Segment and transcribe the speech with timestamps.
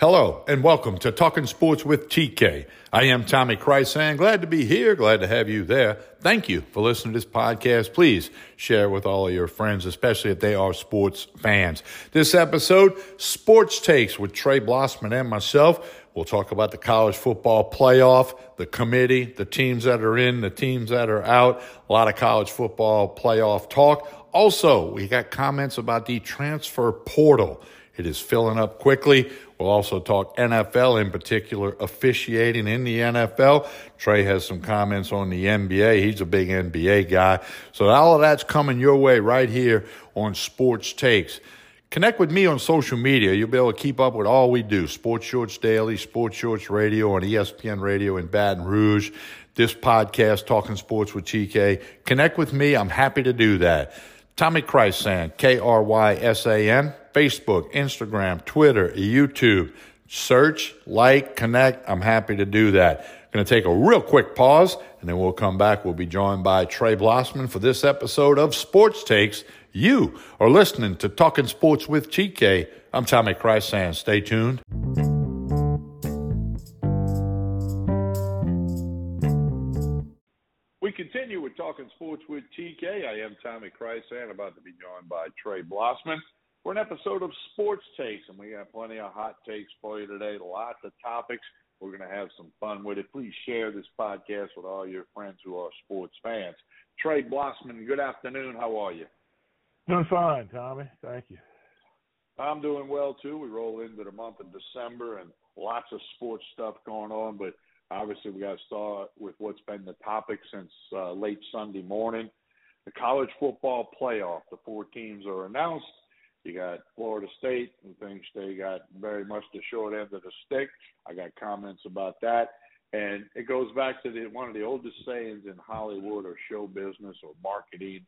[0.00, 2.64] Hello and welcome to Talking Sports with TK.
[2.90, 4.16] I am Tommy Krysan.
[4.16, 4.94] Glad to be here.
[4.94, 5.98] Glad to have you there.
[6.22, 7.92] Thank you for listening to this podcast.
[7.92, 11.82] Please share with all of your friends, especially if they are sports fans.
[12.12, 16.02] This episode, Sports Takes with Trey Blossman and myself.
[16.14, 20.48] We'll talk about the college football playoff, the committee, the teams that are in, the
[20.48, 24.10] teams that are out, a lot of college football playoff talk.
[24.32, 27.62] Also, we got comments about the transfer portal.
[28.00, 29.30] It is filling up quickly.
[29.58, 33.68] We'll also talk NFL in particular, officiating in the NFL.
[33.98, 36.02] Trey has some comments on the NBA.
[36.02, 37.40] He's a big NBA guy.
[37.72, 41.40] So all of that's coming your way right here on Sports Takes.
[41.90, 43.34] Connect with me on social media.
[43.34, 44.86] You'll be able to keep up with all we do.
[44.86, 49.10] Sports Shorts Daily, Sports Shorts Radio on ESPN Radio in Baton Rouge.
[49.56, 51.82] This podcast, Talking Sports with TK.
[52.06, 52.76] Connect with me.
[52.76, 53.92] I'm happy to do that.
[54.36, 59.72] Tommy Krysan, K R Y S A N, Facebook, Instagram, Twitter, YouTube.
[60.08, 61.88] Search, like, connect.
[61.88, 63.06] I'm happy to do that.
[63.32, 65.84] Going to take a real quick pause and then we'll come back.
[65.84, 69.44] We'll be joined by Trey Blossman for this episode of Sports Takes.
[69.72, 72.66] You are listening to Talking Sports with TK.
[72.92, 73.94] I'm Tommy Krysan.
[73.94, 74.62] Stay tuned.
[80.82, 83.06] We continue with Talking Sports with TK.
[83.06, 86.18] I am Tommy Krysan, about to be joined by Trey Blossman
[86.62, 90.06] for an episode of Sports Takes, and we got plenty of hot takes for you
[90.06, 90.36] today.
[90.42, 91.42] Lots of topics.
[91.80, 93.10] We're going to have some fun with it.
[93.10, 96.56] Please share this podcast with all your friends who are sports fans.
[96.98, 98.54] Trey Blossman, good afternoon.
[98.56, 99.06] How are you?
[99.88, 100.84] Doing fine, Tommy.
[101.02, 101.38] Thank you.
[102.38, 103.38] I'm doing well too.
[103.38, 107.54] We roll into the month of December and lots of sports stuff going on, but
[107.90, 112.30] obviously we got to start with what's been the topic since uh, late Sunday morning.
[112.86, 114.40] The college football playoff.
[114.50, 115.86] The four teams are announced.
[116.44, 120.32] You got Florida State, who thinks they got very much the short end of the
[120.46, 120.70] stick.
[121.06, 122.50] I got comments about that.
[122.92, 126.66] And it goes back to the, one of the oldest sayings in Hollywood or show
[126.66, 128.00] business or marketing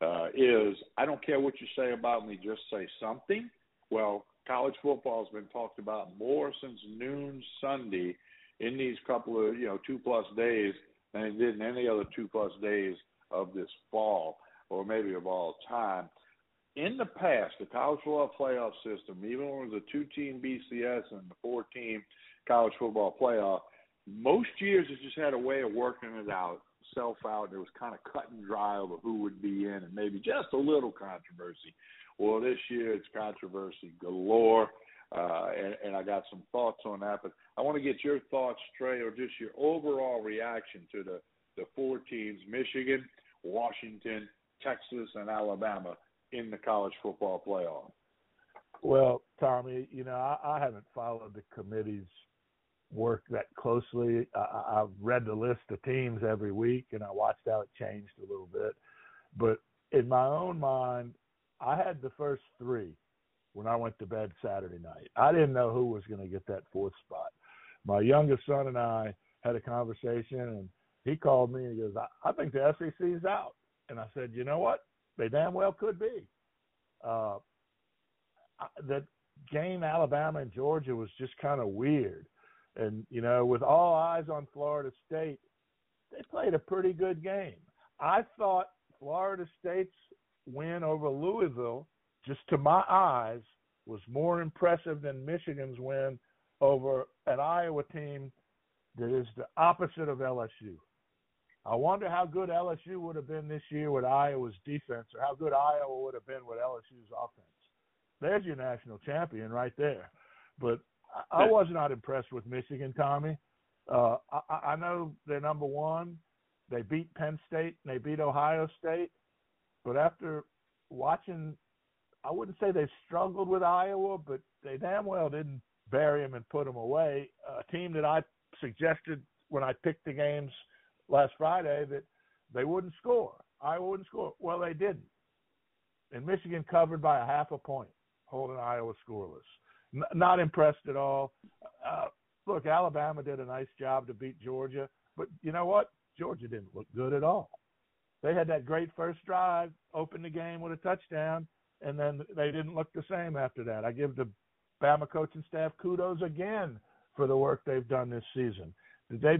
[0.00, 3.50] uh, is, I don't care what you say about me, just say something.
[3.90, 8.16] Well, college football has been talked about more since noon Sunday
[8.60, 10.74] in these couple of, you know, two plus days
[11.12, 12.96] than it did in any other two plus days
[13.30, 14.38] of this fall
[14.70, 16.08] or maybe of all time
[16.78, 20.40] in the past, the college football playoff system, even when it was a two team
[20.42, 22.02] BCS and the four team
[22.46, 23.60] college football playoff,
[24.06, 26.60] most years it just had a way of working it out,
[26.94, 27.50] self out.
[27.52, 30.48] It was kind of cut and dry over who would be in and maybe just
[30.52, 31.74] a little controversy.
[32.16, 34.68] Well, this year it's controversy galore.
[35.10, 38.20] Uh, and, and I got some thoughts on that, but I want to get your
[38.30, 41.20] thoughts, Trey, or just your overall reaction to the,
[41.56, 43.08] the four teams Michigan,
[43.42, 44.28] Washington,
[44.62, 45.96] Texas, and Alabama
[46.32, 47.90] in the college football playoff?
[48.82, 52.06] Well, Tommy, you know, I, I haven't followed the committee's
[52.92, 54.26] work that closely.
[54.34, 58.12] I, I've read the list of teams every week, and I watched how it changed
[58.18, 58.74] a little bit.
[59.36, 59.58] But
[59.92, 61.14] in my own mind,
[61.60, 62.92] I had the first three
[63.52, 65.08] when I went to bed Saturday night.
[65.16, 67.32] I didn't know who was going to get that fourth spot.
[67.84, 70.68] My youngest son and I had a conversation, and
[71.04, 73.54] he called me and he goes, I, I think the SEC's out.
[73.88, 74.80] And I said, you know what?
[75.18, 76.26] They damn well could be.
[77.04, 77.38] Uh,
[78.86, 79.04] that
[79.50, 82.26] game, Alabama and Georgia, was just kind of weird.
[82.76, 85.40] And, you know, with all eyes on Florida State,
[86.12, 87.56] they played a pretty good game.
[88.00, 88.66] I thought
[89.00, 89.94] Florida State's
[90.46, 91.88] win over Louisville,
[92.24, 93.40] just to my eyes,
[93.86, 96.18] was more impressive than Michigan's win
[96.60, 98.30] over an Iowa team
[98.98, 100.76] that is the opposite of LSU.
[101.70, 105.34] I wonder how good LSU would have been this year with Iowa's defense, or how
[105.34, 107.46] good Iowa would have been with LSU's offense.
[108.22, 110.10] There's your national champion right there.
[110.58, 110.80] But
[111.30, 113.36] I, was not impressed with Michigan, Tommy.
[113.92, 116.16] Uh, I, I know they're number one.
[116.70, 119.10] They beat Penn State and they beat Ohio State.
[119.84, 120.44] But after
[120.90, 121.54] watching,
[122.24, 125.60] I wouldn't say they struggled with Iowa, but they damn well didn't
[125.90, 127.30] bury them and put them away.
[127.58, 128.22] A team that I
[128.60, 130.50] suggested when I picked the games–
[131.08, 132.04] last Friday that
[132.54, 133.34] they wouldn't score.
[133.60, 134.34] Iowa wouldn't score.
[134.38, 135.06] Well, they didn't.
[136.12, 137.90] And Michigan covered by a half a point,
[138.24, 139.40] holding Iowa scoreless.
[139.94, 141.32] N- not impressed at all.
[141.86, 142.06] Uh,
[142.46, 145.90] look, Alabama did a nice job to beat Georgia, but you know what?
[146.18, 147.50] Georgia didn't look good at all.
[148.22, 151.46] They had that great first drive, opened the game with a touchdown,
[151.82, 153.84] and then they didn't look the same after that.
[153.84, 154.28] I give the
[154.82, 156.80] Bama coaching staff kudos again
[157.14, 158.74] for the work they've done this season.
[159.10, 159.38] Did they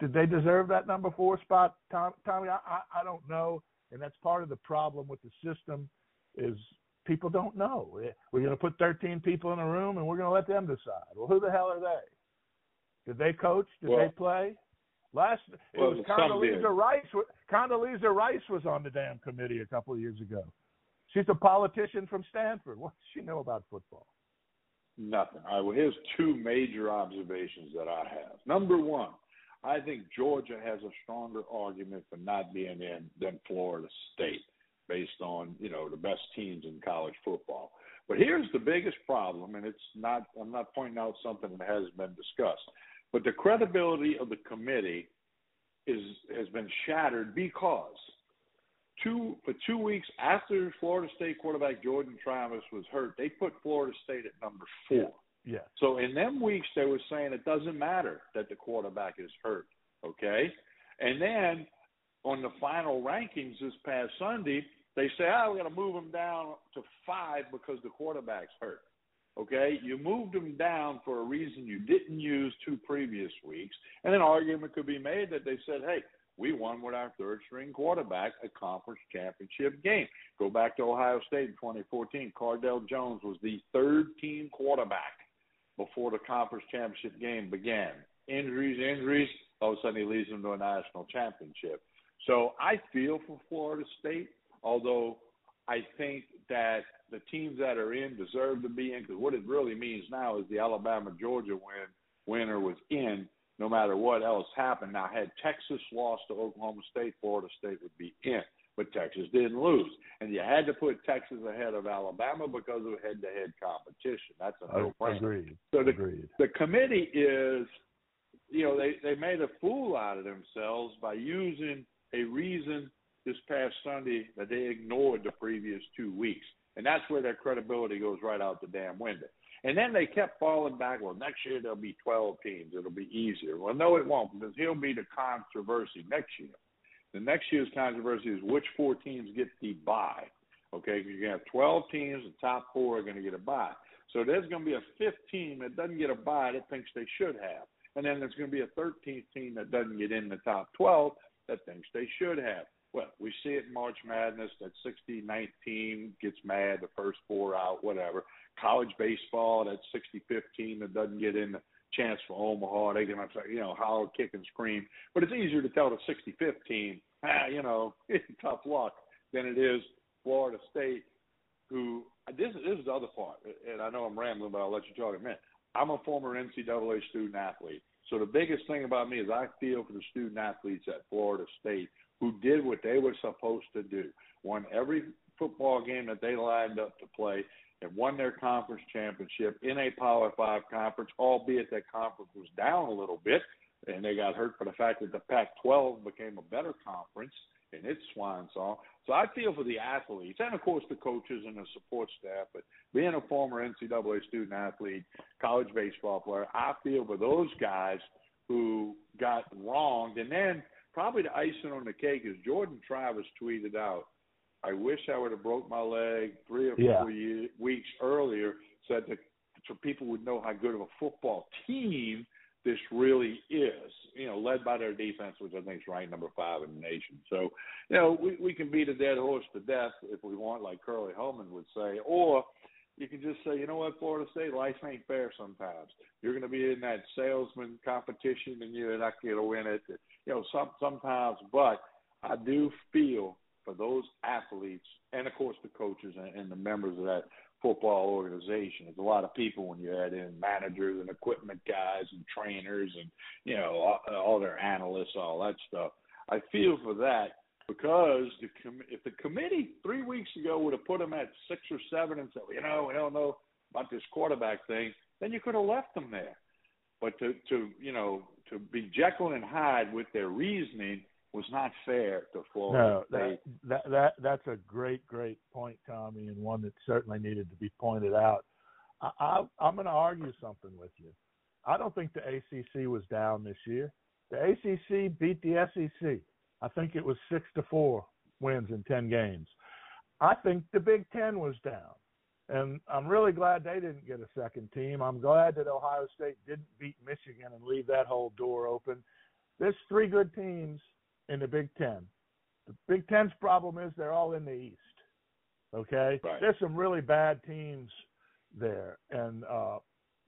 [0.00, 2.48] did they deserve that number four spot, Tom, Tommy?
[2.48, 3.62] I, I, I don't know,
[3.92, 5.88] and that's part of the problem with the system.
[6.36, 6.56] Is
[7.06, 7.98] people don't know.
[8.04, 10.46] Eh, we're going to put 13 people in a room and we're going to let
[10.46, 11.10] them decide.
[11.16, 13.10] Well, who the hell are they?
[13.10, 13.66] Did they coach?
[13.80, 14.54] Did well, they play?
[15.12, 17.04] Last it well, was Condoleezza Rice.
[17.52, 20.44] Condoleezza Rice was on the damn committee a couple of years ago.
[21.08, 22.78] She's a politician from Stanford.
[22.78, 24.06] What does she know about football?
[24.96, 25.40] Nothing.
[25.48, 25.64] All right.
[25.64, 28.38] Well, here's two major observations that I have.
[28.46, 29.10] Number one,
[29.62, 34.42] I think Georgia has a stronger argument for not being in than Florida State,
[34.88, 37.72] based on you know the best teams in college football.
[38.08, 40.24] But here's the biggest problem, and it's not.
[40.40, 42.64] I'm not pointing out something that hasn't been discussed,
[43.12, 45.08] but the credibility of the committee
[45.86, 46.00] is
[46.36, 47.96] has been shattered because
[49.02, 53.96] two for two weeks after Florida State quarterback Jordan Travis was hurt, they put Florida
[54.04, 55.12] State at number four.
[55.44, 55.66] Yeah.
[55.78, 59.66] So in them weeks they were saying it doesn't matter that the quarterback is hurt.
[60.04, 60.52] Okay.
[61.00, 61.66] And then
[62.24, 64.64] on the final rankings this past Sunday,
[64.96, 68.52] they say, "Ah, oh, we're going to move them down to five because the quarterback's
[68.60, 68.82] hurt."
[69.38, 74.14] Okay, you moved them down for a reason you didn't use two previous weeks, and
[74.14, 76.02] an argument could be made that they said, "Hey,
[76.36, 80.08] we won with our third string quarterback a conference championship game.
[80.38, 82.32] Go back to Ohio State in 2014.
[82.32, 85.19] Cardale Jones was the third team quarterback
[85.80, 87.92] before the conference championship game began.
[88.28, 89.28] Injuries, injuries,
[89.60, 91.82] all of a sudden he leads them to a national championship.
[92.26, 94.28] So I feel for Florida State,
[94.62, 95.16] although
[95.68, 96.80] I think that
[97.10, 100.38] the teams that are in deserve to be in because what it really means now
[100.38, 101.88] is the Alabama Georgia win
[102.26, 103.26] winner was in
[103.58, 104.92] no matter what else happened.
[104.92, 108.42] Now, had Texas lost to Oklahoma State, Florida State would be in,
[108.80, 109.90] but Texas didn't lose,
[110.22, 114.34] and you had to put Texas ahead of Alabama because of head-to-head competition.
[114.40, 115.16] That's a no-brainer.
[115.18, 115.56] Agreed.
[115.74, 116.28] So the Agreed.
[116.38, 117.66] the committee is,
[118.48, 121.84] you know, they they made a fool out of themselves by using
[122.14, 122.90] a reason
[123.26, 126.46] this past Sunday that they ignored the previous two weeks.
[126.76, 129.26] And that's where their credibility goes right out the damn window.
[129.64, 131.02] And then they kept falling back.
[131.02, 132.72] Well, next year there'll be 12 teams.
[132.74, 133.58] It'll be easier.
[133.58, 136.48] Well, no, it won't because he'll be the controversy next year.
[137.12, 140.24] The next year's controversy is which four teams get the bye.
[140.72, 142.22] Okay, you're to have 12 teams.
[142.24, 143.72] The top four are to get a bye.
[144.12, 147.06] So there's to be a fifth team that doesn't get a bye that thinks they
[147.18, 147.66] should have.
[147.96, 151.12] And then there's to be a 13th team that doesn't get in the top 12
[151.48, 152.66] that thinks they should have.
[152.92, 157.54] Well, we see it in March Madness that 60 19 gets mad, the first four
[157.54, 158.24] out, whatever
[158.60, 161.60] college baseball, that 60-15 that doesn't get in the
[161.96, 162.94] chance for Omaha.
[162.94, 163.16] They can,
[163.50, 164.86] you know, holler, kick, and scream.
[165.14, 165.98] But it's easier to tell the
[166.42, 167.94] 60-15, ah, you know,
[168.42, 168.94] tough luck,
[169.32, 169.80] than it is
[170.24, 171.04] Florida State,
[171.68, 172.04] who
[172.36, 173.36] this, this is the other part,
[173.70, 175.40] and I know I'm rambling, but I'll let you talk in a minute.
[175.74, 177.82] I'm a former NCAA student athlete.
[178.08, 181.44] So the biggest thing about me is I feel for the student athletes at Florida
[181.60, 181.88] State
[182.20, 184.04] who did what they were supposed to do.
[184.42, 185.04] Won every
[185.38, 187.44] football game that they lined up to play
[187.82, 192.88] and won their conference championship in a Power Five conference, albeit that conference was down
[192.88, 193.42] a little bit,
[193.86, 197.32] and they got hurt for the fact that the Pac-12 became a better conference
[197.72, 198.76] in its swan song.
[199.06, 202.48] So I feel for the athletes and, of course, the coaches and the support staff.
[202.52, 205.04] But being a former NCAA student athlete,
[205.40, 207.98] college baseball player, I feel for those guys
[208.48, 210.18] who got wronged.
[210.18, 210.62] And then
[210.92, 214.04] probably the icing on the cake is Jordan Travis tweeted out–
[214.64, 217.00] I wish I would have broke my leg three or yeah.
[217.00, 218.54] four year, weeks earlier,
[218.88, 219.18] so that
[219.66, 222.26] so people would know how good of a football team
[222.64, 223.92] this really is.
[224.14, 226.80] You know, led by their defense, which I think is ranked number five in the
[226.80, 227.18] nation.
[227.30, 227.50] So,
[227.88, 230.82] you know, we we can beat a dead horse to death if we want, like
[230.82, 232.44] Curley Hallman would say, or
[232.96, 235.88] you can just say, you know what, Florida State, life ain't fair sometimes.
[236.20, 239.80] You're going to be in that salesman competition, and you're not going to win it.
[239.88, 241.80] You know, some sometimes, but
[242.22, 246.96] I do feel for those athletes and of course the coaches and, and the members
[246.98, 247.24] of that
[247.62, 248.86] football organization.
[248.86, 252.90] There's a lot of people when you add in managers and equipment guys and trainers
[252.98, 253.10] and
[253.44, 255.92] you know all, all their analysts, all that stuff.
[256.30, 257.32] I feel for that
[257.68, 261.60] because the com- if the committee three weeks ago would have put them at six
[261.70, 263.38] or seven and said, you know, we don't know
[263.70, 266.36] about this quarterback thing, then you could have left them there.
[267.00, 271.70] But to to you know to be Jekyll and Hyde with their reasoning was not
[271.86, 273.18] fair to Florida no.
[273.18, 277.56] That, that that that's a great great point, Tommy, and one that certainly needed to
[277.56, 278.44] be pointed out.
[279.00, 281.10] I, I I'm going to argue something with you.
[281.66, 283.92] I don't think the ACC was down this year.
[284.30, 286.18] The ACC beat the SEC.
[286.62, 288.04] I think it was six to four
[288.40, 289.46] wins in ten games.
[290.20, 291.94] I think the Big Ten was down.
[292.48, 295.00] And I'm really glad they didn't get a second team.
[295.00, 298.96] I'm glad that Ohio State didn't beat Michigan and leave that whole door open.
[299.60, 300.80] There's three good teams
[301.30, 301.98] in the Big Ten.
[302.66, 304.76] The Big Ten's problem is they're all in the East.
[305.74, 306.40] Okay, right.
[306.40, 307.88] there's some really bad teams
[308.58, 309.78] there, and uh,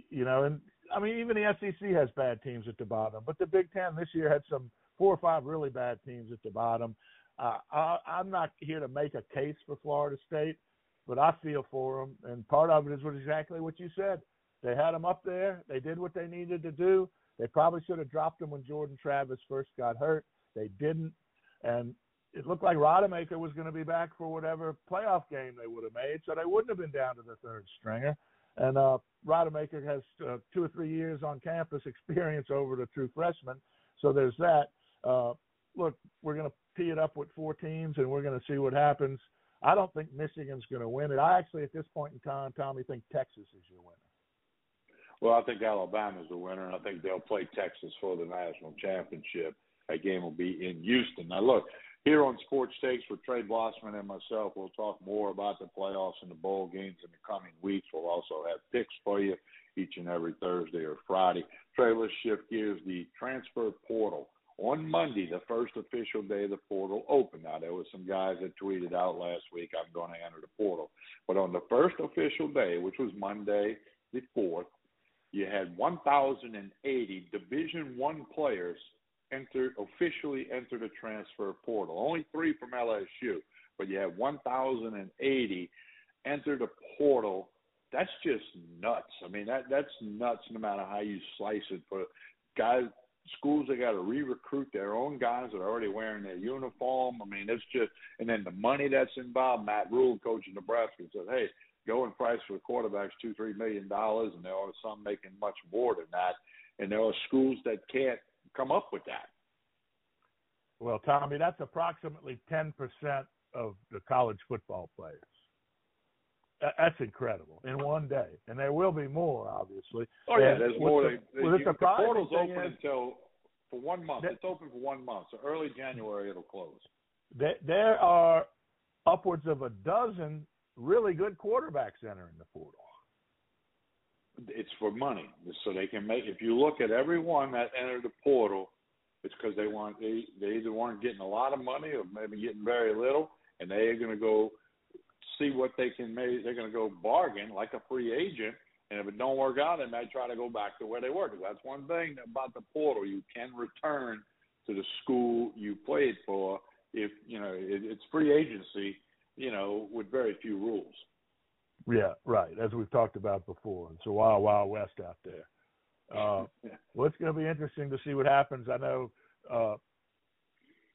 [0.09, 0.61] you know, and
[0.94, 3.97] I mean, even the SEC has bad teams at the bottom, but the Big Ten
[3.97, 6.94] this year had some four or five really bad teams at the bottom.
[7.38, 10.56] Uh, I, I'm not here to make a case for Florida State,
[11.09, 14.21] but I feel for them, and part of it is what exactly what you said.
[14.62, 15.64] They had them up there.
[15.68, 17.09] They did what they needed to do.
[17.38, 20.25] They probably should have dropped them when Jordan Travis first got hurt.
[20.54, 21.12] They didn't,
[21.62, 21.94] and
[22.35, 25.85] it looked like Rodemaker was going to be back for whatever playoff game they would
[25.85, 28.16] have made, so they wouldn't have been down to the third stringer.
[28.56, 33.11] And uh, Rodemaker has uh, two or three years on campus experience over the true
[33.14, 33.56] freshman,
[34.00, 34.68] so there's that.
[35.04, 35.32] Uh,
[35.76, 38.59] look, we're going to tee it up with four teams, and we're going to see
[38.59, 39.18] what happens.
[39.62, 41.18] I don't think Michigan's going to win it.
[41.18, 43.97] I actually, at this point in time, Tommy, think Texas is your winner.
[45.21, 48.75] Well, I think Alabama's the winner, and I think they'll play Texas for the national
[48.82, 49.54] championship.
[49.92, 51.28] That game will be in Houston.
[51.28, 51.66] Now, look,
[52.06, 56.14] here on Sports Takes with Trey Blossman and myself, we'll talk more about the playoffs
[56.22, 57.87] and the bowl games in the coming weeks.
[57.92, 59.37] We'll also have picks for you
[59.76, 61.44] each and every Thursday or Friday.
[61.76, 62.80] Trey, let's shift gears.
[62.87, 67.44] The transfer portal on Monday, the first official day of the portal opened.
[67.44, 70.49] Now, there was some guys that tweeted out last week, I'm going to enter the
[70.56, 70.90] portal.
[71.28, 73.76] But on the first official day, which was Monday
[74.14, 74.64] the 4th,
[75.32, 78.78] you had 1,080 Division One players
[79.33, 81.99] enter officially enter the transfer portal.
[81.99, 83.39] Only three from LSU,
[83.79, 85.71] but you had 1,080
[86.27, 87.49] enter the portal.
[87.93, 88.45] That's just
[88.81, 89.12] nuts.
[89.25, 90.43] I mean, that that's nuts.
[90.51, 92.05] No matter how you slice it, for
[92.57, 92.85] guys,
[93.37, 97.21] schools they got to re-recruit their own guys that are already wearing their uniform.
[97.21, 99.67] I mean, it's just, and then the money that's involved.
[99.67, 101.47] Matt Rhule, coach in Nebraska, said, "Hey,
[101.87, 105.95] going price for quarterbacks two three million dollars, and there are some making much more
[105.95, 106.35] than that,
[106.79, 108.19] and there are schools that can't
[108.56, 109.28] come up with that.
[110.80, 115.21] Well, Tommy, that's approximately ten percent of the college football players.
[116.61, 120.06] That's incredible in one day, and there will be more, obviously.
[120.28, 121.02] Oh yeah, and there's more.
[121.02, 123.14] The, they, well, you, the, the portal's open is, until
[123.71, 124.23] for one month.
[124.23, 126.78] That, it's open for one month, so early January it'll close.
[127.37, 128.47] There, there are
[129.06, 132.85] upwards of a dozen really good quarterbacks entering the portal.
[134.49, 135.30] It's for money,
[135.64, 136.25] so they can make.
[136.25, 138.70] If you look at everyone that entered the portal,
[139.25, 142.40] it's because they want they they either weren't getting a lot of money or maybe
[142.40, 143.30] getting very little,
[143.61, 144.50] and they are going to go
[145.38, 146.44] see what they can make.
[146.44, 148.54] They're going to go bargain like a free agent,
[148.90, 151.11] and if it don't work out, they might try to go back to where they
[151.11, 151.30] were.
[151.42, 154.20] That's one thing about the portal: you can return
[154.66, 156.61] to the school you played for
[156.94, 158.96] if you know it, it's free agency
[159.37, 160.94] you know, with very few rules.
[161.91, 162.59] Yeah, right.
[162.62, 165.47] As we've talked about before, it's a wild, wild west out there.
[166.15, 166.45] Uh,
[166.95, 168.69] well, it's going to be interesting to see what happens.
[168.73, 169.11] I know
[169.51, 169.75] uh,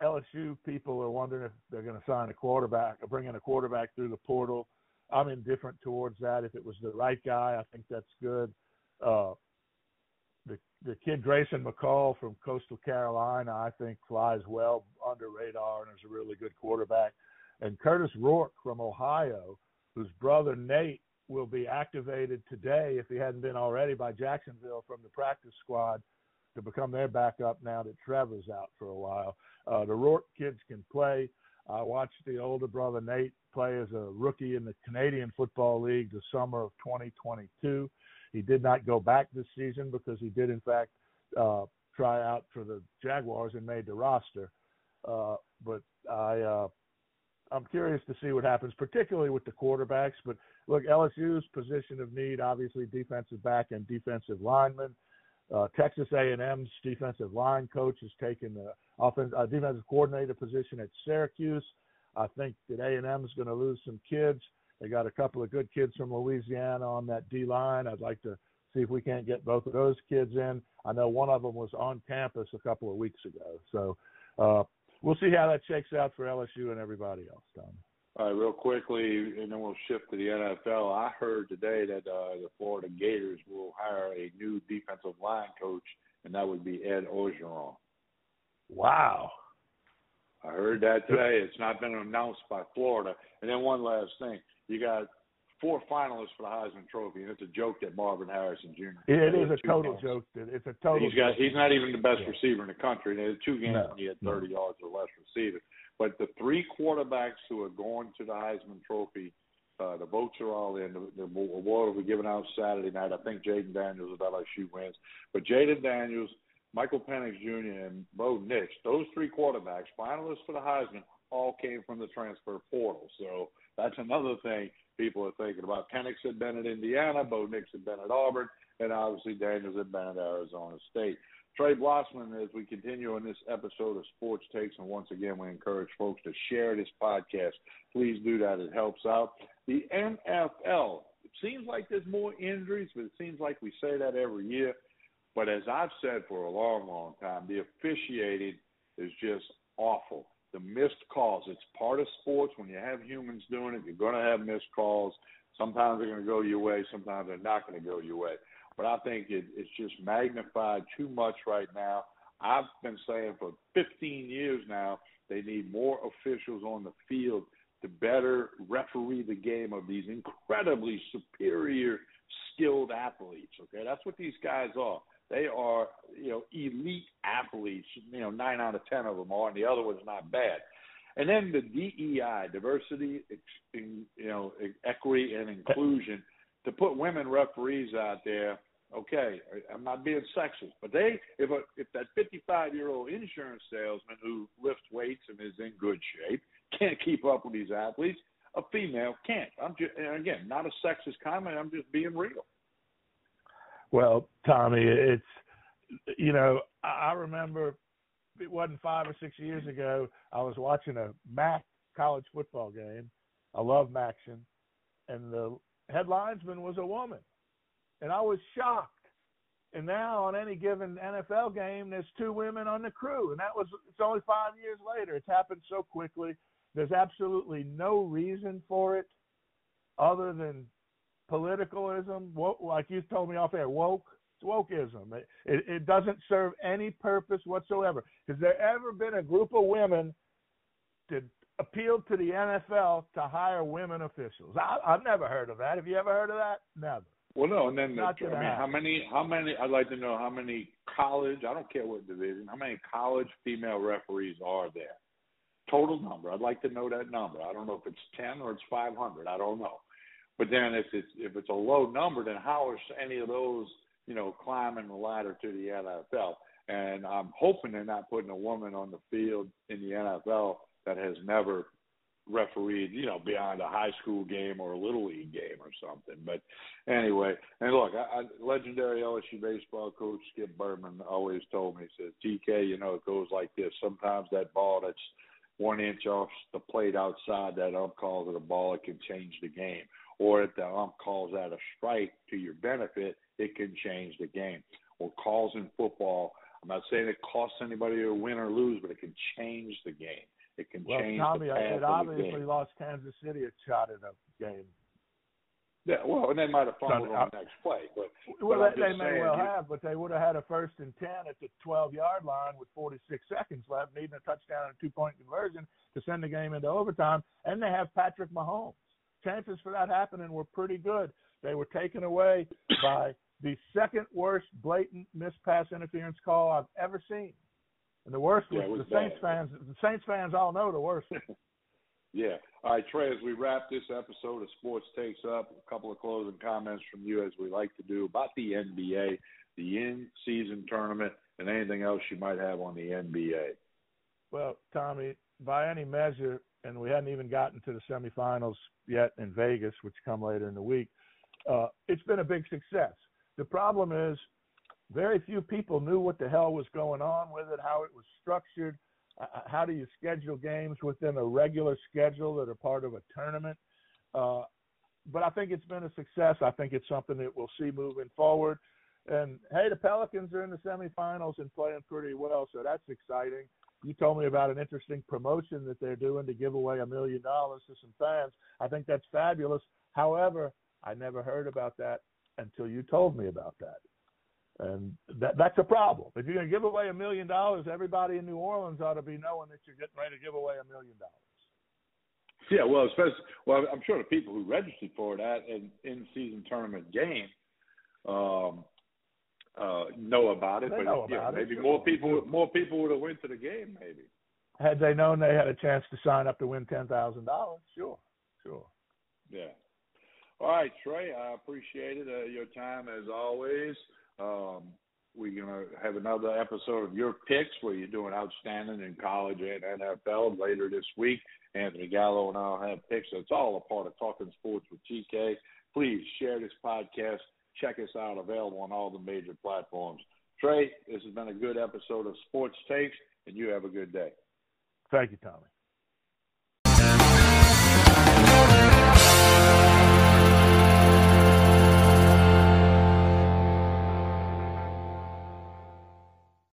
[0.02, 3.40] LSU people are wondering if they're going to sign a quarterback or bring in a
[3.40, 4.68] quarterback through the portal.
[5.12, 6.44] I'm indifferent towards that.
[6.44, 8.54] If it was the right guy, I think that's good.
[9.06, 9.34] Uh,
[10.46, 15.92] the the kid Grayson McCall from Coastal Carolina, I think flies well under radar and
[15.92, 17.14] is a really good quarterback
[17.62, 19.58] and Kurtis Rourke from Ohio,
[19.98, 24.98] whose brother Nate will be activated today, if he hadn't been already, by Jacksonville from
[25.02, 26.04] the practice squad
[26.56, 29.36] to become their backup now that Trevor's out for a while.
[29.66, 31.30] Uh, the Rourke kids can play.
[31.68, 36.12] I watched the older brother Nate play as a rookie in the Canadian Football League
[36.12, 37.90] the summer of 2022.
[38.34, 40.92] He did not go back this season because he did, in fact,
[41.36, 44.52] uh, try out for the Jaguars and made the roster.
[45.08, 46.68] Uh, but I uh,
[47.52, 50.14] I'm curious to see what happens, particularly with the quarterbacks.
[50.26, 50.38] But
[50.68, 54.96] look, LSU's position of need, obviously defensive back and defensive lineman.
[55.54, 60.90] Uh, Texas A&M's defensive line coach has taken the offense, uh, defensive coordinator position at
[61.06, 61.64] Syracuse.
[62.18, 64.42] I think that A&M is going to lose some kids.
[64.82, 67.88] They got a couple of good kids from Louisiana on that D line.
[67.88, 68.38] I'd like to
[68.76, 70.62] see if we can't get both of those kids in.
[70.86, 73.60] I know one of them was on campus a couple of weeks ago.
[73.72, 73.98] So
[74.38, 74.64] uh,
[75.08, 77.72] we'll see how that shakes out for LSU and everybody else, Tom.
[78.18, 80.94] All right, real quickly, and then we'll shift to the NFL.
[80.94, 85.84] I heard today that uh, the Florida Gators will hire a new defensive line coach,
[86.26, 87.76] and that would be Ed Orgeron.
[88.70, 89.32] Wow.
[90.44, 91.40] I heard that today.
[91.42, 93.16] It's not been announced by Florida.
[93.42, 94.40] And then one last thing.
[94.68, 95.04] You got
[95.60, 99.12] four finalists for the Heisman Trophy, and it's a joke that Marvin Harrison Jr.
[99.12, 100.04] It is a total games.
[100.04, 100.26] joke.
[100.36, 101.08] It's a total.
[101.08, 101.30] He's got.
[101.30, 101.38] Joke.
[101.40, 102.30] He's not even the best yeah.
[102.30, 103.16] receiver in the country.
[103.16, 104.60] There's two games no, he had 30 no.
[104.60, 105.62] yards or less receiving.
[106.00, 109.34] But the three quarterbacks who are going to the Heisman Trophy,
[109.80, 110.94] uh, the votes are all in.
[110.94, 113.12] The, the award will be given out Saturday night.
[113.12, 114.96] I think Jayden Daniels of LSU wins,
[115.34, 116.30] but Jayden Daniels
[116.74, 117.86] Michael Penix Jr.
[117.86, 122.60] and Bo Nix, those three quarterbacks, finalists for the Heisman, all came from the transfer
[122.70, 123.08] portal.
[123.20, 125.88] So that's another thing people are thinking about.
[125.92, 128.50] Penix had been at Indiana, Bo Nix had been at Auburn,
[128.80, 131.18] and obviously Daniels had been at Arizona State.
[131.56, 135.50] Trey Blossman, as we continue on this episode of Sports Takes, and once again, we
[135.50, 137.54] encourage folks to share this podcast.
[137.92, 139.34] Please do that; it helps out.
[139.68, 141.02] The NFL.
[141.24, 144.76] It seems like there's more injuries, but it seems like we say that every year.
[145.36, 148.56] But as I've said for a long, long time, the officiating
[148.98, 149.46] is just
[149.78, 150.28] awful.
[150.54, 151.44] The missed calls.
[151.48, 152.54] It's part of sports.
[152.58, 155.14] When you have humans doing it, you're going to have missed calls.
[155.58, 156.84] Sometimes they're going to go your way.
[156.92, 158.34] Sometimes they're not going to go your way.
[158.78, 162.04] But I think it, it's just magnified too much right now.
[162.40, 165.00] I've been saying for 15 years now
[165.30, 167.44] they need more officials on the field
[167.82, 172.00] to better referee the game of these incredibly superior,
[172.54, 173.54] skilled athletes.
[173.62, 175.02] Okay, that's what these guys are.
[175.30, 177.88] They are, you know, elite athletes.
[178.12, 180.60] You know, nine out of ten of them are, and the other one's not bad.
[181.18, 183.22] And then the DEI, diversity,
[183.74, 184.54] you know,
[184.86, 186.22] equity and inclusion,
[186.66, 188.60] to put women referees out there.
[188.96, 189.42] Okay,
[189.74, 194.16] I'm not being sexist, but they, if a, if that 55 year old insurance salesman
[194.22, 196.42] who lifts weights and is in good shape
[196.78, 198.20] can't keep up with these athletes,
[198.56, 199.50] a female can't.
[199.62, 201.58] I'm just, and again, not a sexist comment.
[201.58, 202.46] I'm just being real.
[203.92, 205.24] Well, Tommy, it's
[206.18, 207.78] you know I remember
[208.40, 210.08] it wasn't five or six years ago.
[210.32, 211.64] I was watching a MAC
[211.96, 213.10] college football game.
[213.56, 214.40] I love MACtion,
[215.08, 215.58] and the
[215.92, 217.20] headlinesman was a woman,
[218.02, 218.92] and I was shocked.
[219.74, 223.56] And now on any given NFL game, there's two women on the crew, and that
[223.56, 225.16] was it's only five years later.
[225.16, 226.36] It's happened so quickly.
[226.74, 229.06] There's absolutely no reason for it,
[229.98, 230.66] other than
[231.32, 234.06] politicalism, woke, like you told me off air, woke.
[234.40, 235.14] It's wokeism.
[235.14, 238.04] It, it, it doesn't serve any purpose whatsoever.
[238.28, 240.14] Has there ever been a group of women
[241.10, 241.24] to
[241.60, 244.56] appeal to the NFL to hire women officials?
[244.56, 245.78] I, I've never heard of that.
[245.78, 246.62] Have you ever heard of that?
[246.80, 247.06] Never.
[247.38, 248.58] Well, no, and then the, I mean, happen.
[248.58, 249.08] how many?
[249.12, 249.56] How many?
[249.62, 251.40] I'd like to know how many college.
[251.48, 252.48] I don't care what division.
[252.50, 254.98] How many college female referees are there?
[255.70, 256.32] Total number.
[256.32, 257.42] I'd like to know that number.
[257.42, 259.28] I don't know if it's ten or it's five hundred.
[259.28, 259.80] I don't know.
[260.38, 263.68] But then if it's if it's a low number, then how are any of those
[264.06, 266.36] you know climbing the ladder to the NFL?
[266.70, 270.98] And I'm hoping they're not putting a woman on the field in the NFL that
[270.98, 271.68] has never
[272.30, 276.22] refereed, you know, beyond a high school game or a little league game or something.
[276.26, 276.42] But
[276.92, 282.04] anyway, and look, I, I, legendary LSU baseball coach Skip Bertman always told me, he
[282.04, 283.72] said, TK, you know, it goes like this.
[283.82, 284.98] Sometimes that ball that's
[285.58, 289.34] one inch off the plate outside that ump calls it a ball, it can change
[289.42, 289.84] the game
[290.20, 294.28] or if the ump calls out a strike to your benefit, it can change the
[294.28, 294.64] game.
[295.00, 298.92] Or calls in football, I'm not saying it costs anybody to win or lose, but
[298.92, 300.26] it can change the game.
[300.58, 303.98] It can well, change Tommy, the path it obviously lost Kansas City a shot in
[303.98, 304.66] a game.
[305.86, 308.92] Yeah, well, and they might have fumbled on the next play, but well, but they,
[308.92, 311.40] they may well you, have, but they would have had a first and ten at
[311.40, 316.02] the 12-yard line with 46 seconds left, needing a touchdown and a two-point conversion to
[316.04, 318.74] send the game into overtime, and they have Patrick Mahomes
[319.24, 321.12] chances for that happening were pretty good.
[321.44, 322.48] They were taken away
[322.82, 327.34] by the second worst blatant miss pass interference call I've ever seen.
[328.06, 329.50] And the worst was, yeah, was the Saints fans.
[329.52, 331.08] The Saints fans all know the worst.
[332.14, 332.38] yeah.
[332.64, 333.10] All right, Trey.
[333.10, 337.04] As we wrap this episode of Sports Takes Up, a couple of closing comments from
[337.04, 339.18] you, as we like to do, about the NBA,
[339.58, 343.50] the in-season tournament, and anything else you might have on the NBA.
[344.32, 348.56] Well, Tommy, by any measure, and we hadn't even gotten to the semifinals
[348.88, 350.90] yet in Vegas, which come later in the week.
[351.50, 352.94] Uh, it's been a big success.
[353.38, 354.18] The problem is,
[354.94, 358.04] very few people knew what the hell was going on with it, how it was
[358.22, 358.78] structured,
[359.20, 362.94] uh, uh, how do you schedule games within a regular schedule that are part of
[362.94, 363.58] a tournament.
[364.14, 364.44] Uh,
[365.12, 366.36] but I think it's been a success.
[366.42, 368.60] I think it's something that we'll see moving forward.
[369.08, 373.46] And hey, the Pelicans are in the semifinals and playing pretty well, so that's exciting
[373.84, 377.22] you told me about an interesting promotion that they're doing to give away a million
[377.22, 378.32] dollars to some fans.
[378.60, 379.62] I think that's fabulous.
[379.94, 380.52] However,
[380.84, 382.00] I never heard about that
[382.38, 383.78] until you told me about that.
[384.60, 386.10] And that that's a problem.
[386.16, 389.04] If you're going to give away a million dollars, everybody in New Orleans ought to
[389.04, 391.14] be knowing that you're getting ready to give away a million dollars.
[392.50, 396.92] Yeah, well, especially well, I'm sure the people who registered for that in in-season tournament
[396.92, 397.28] game
[398.08, 398.64] um,
[399.60, 400.72] uh, know about it.
[400.72, 401.62] They but yeah, maybe it.
[401.62, 403.78] more people more people would have went to the game.
[403.80, 404.04] Maybe
[404.60, 407.62] had they known they had a chance to sign up to win ten thousand dollars.
[407.76, 407.98] Sure,
[408.44, 408.66] sure.
[409.32, 409.54] Yeah.
[410.40, 411.14] All right, Trey.
[411.14, 413.76] I appreciated uh, your time as always.
[414.20, 414.64] Um,
[415.16, 419.82] we're gonna have another episode of your picks where you're doing outstanding in college and
[419.82, 421.20] NFL later this week.
[421.56, 423.08] Anthony Gallo and I'll have picks.
[423.12, 425.36] It's all a part of talking sports with TK.
[425.74, 427.20] Please share this podcast.
[427.62, 430.02] Check us out, available on all the major platforms.
[430.40, 433.92] Trey, this has been a good episode of Sports Takes, and you have a good
[433.92, 434.10] day.
[434.92, 435.46] Thank you, Tommy.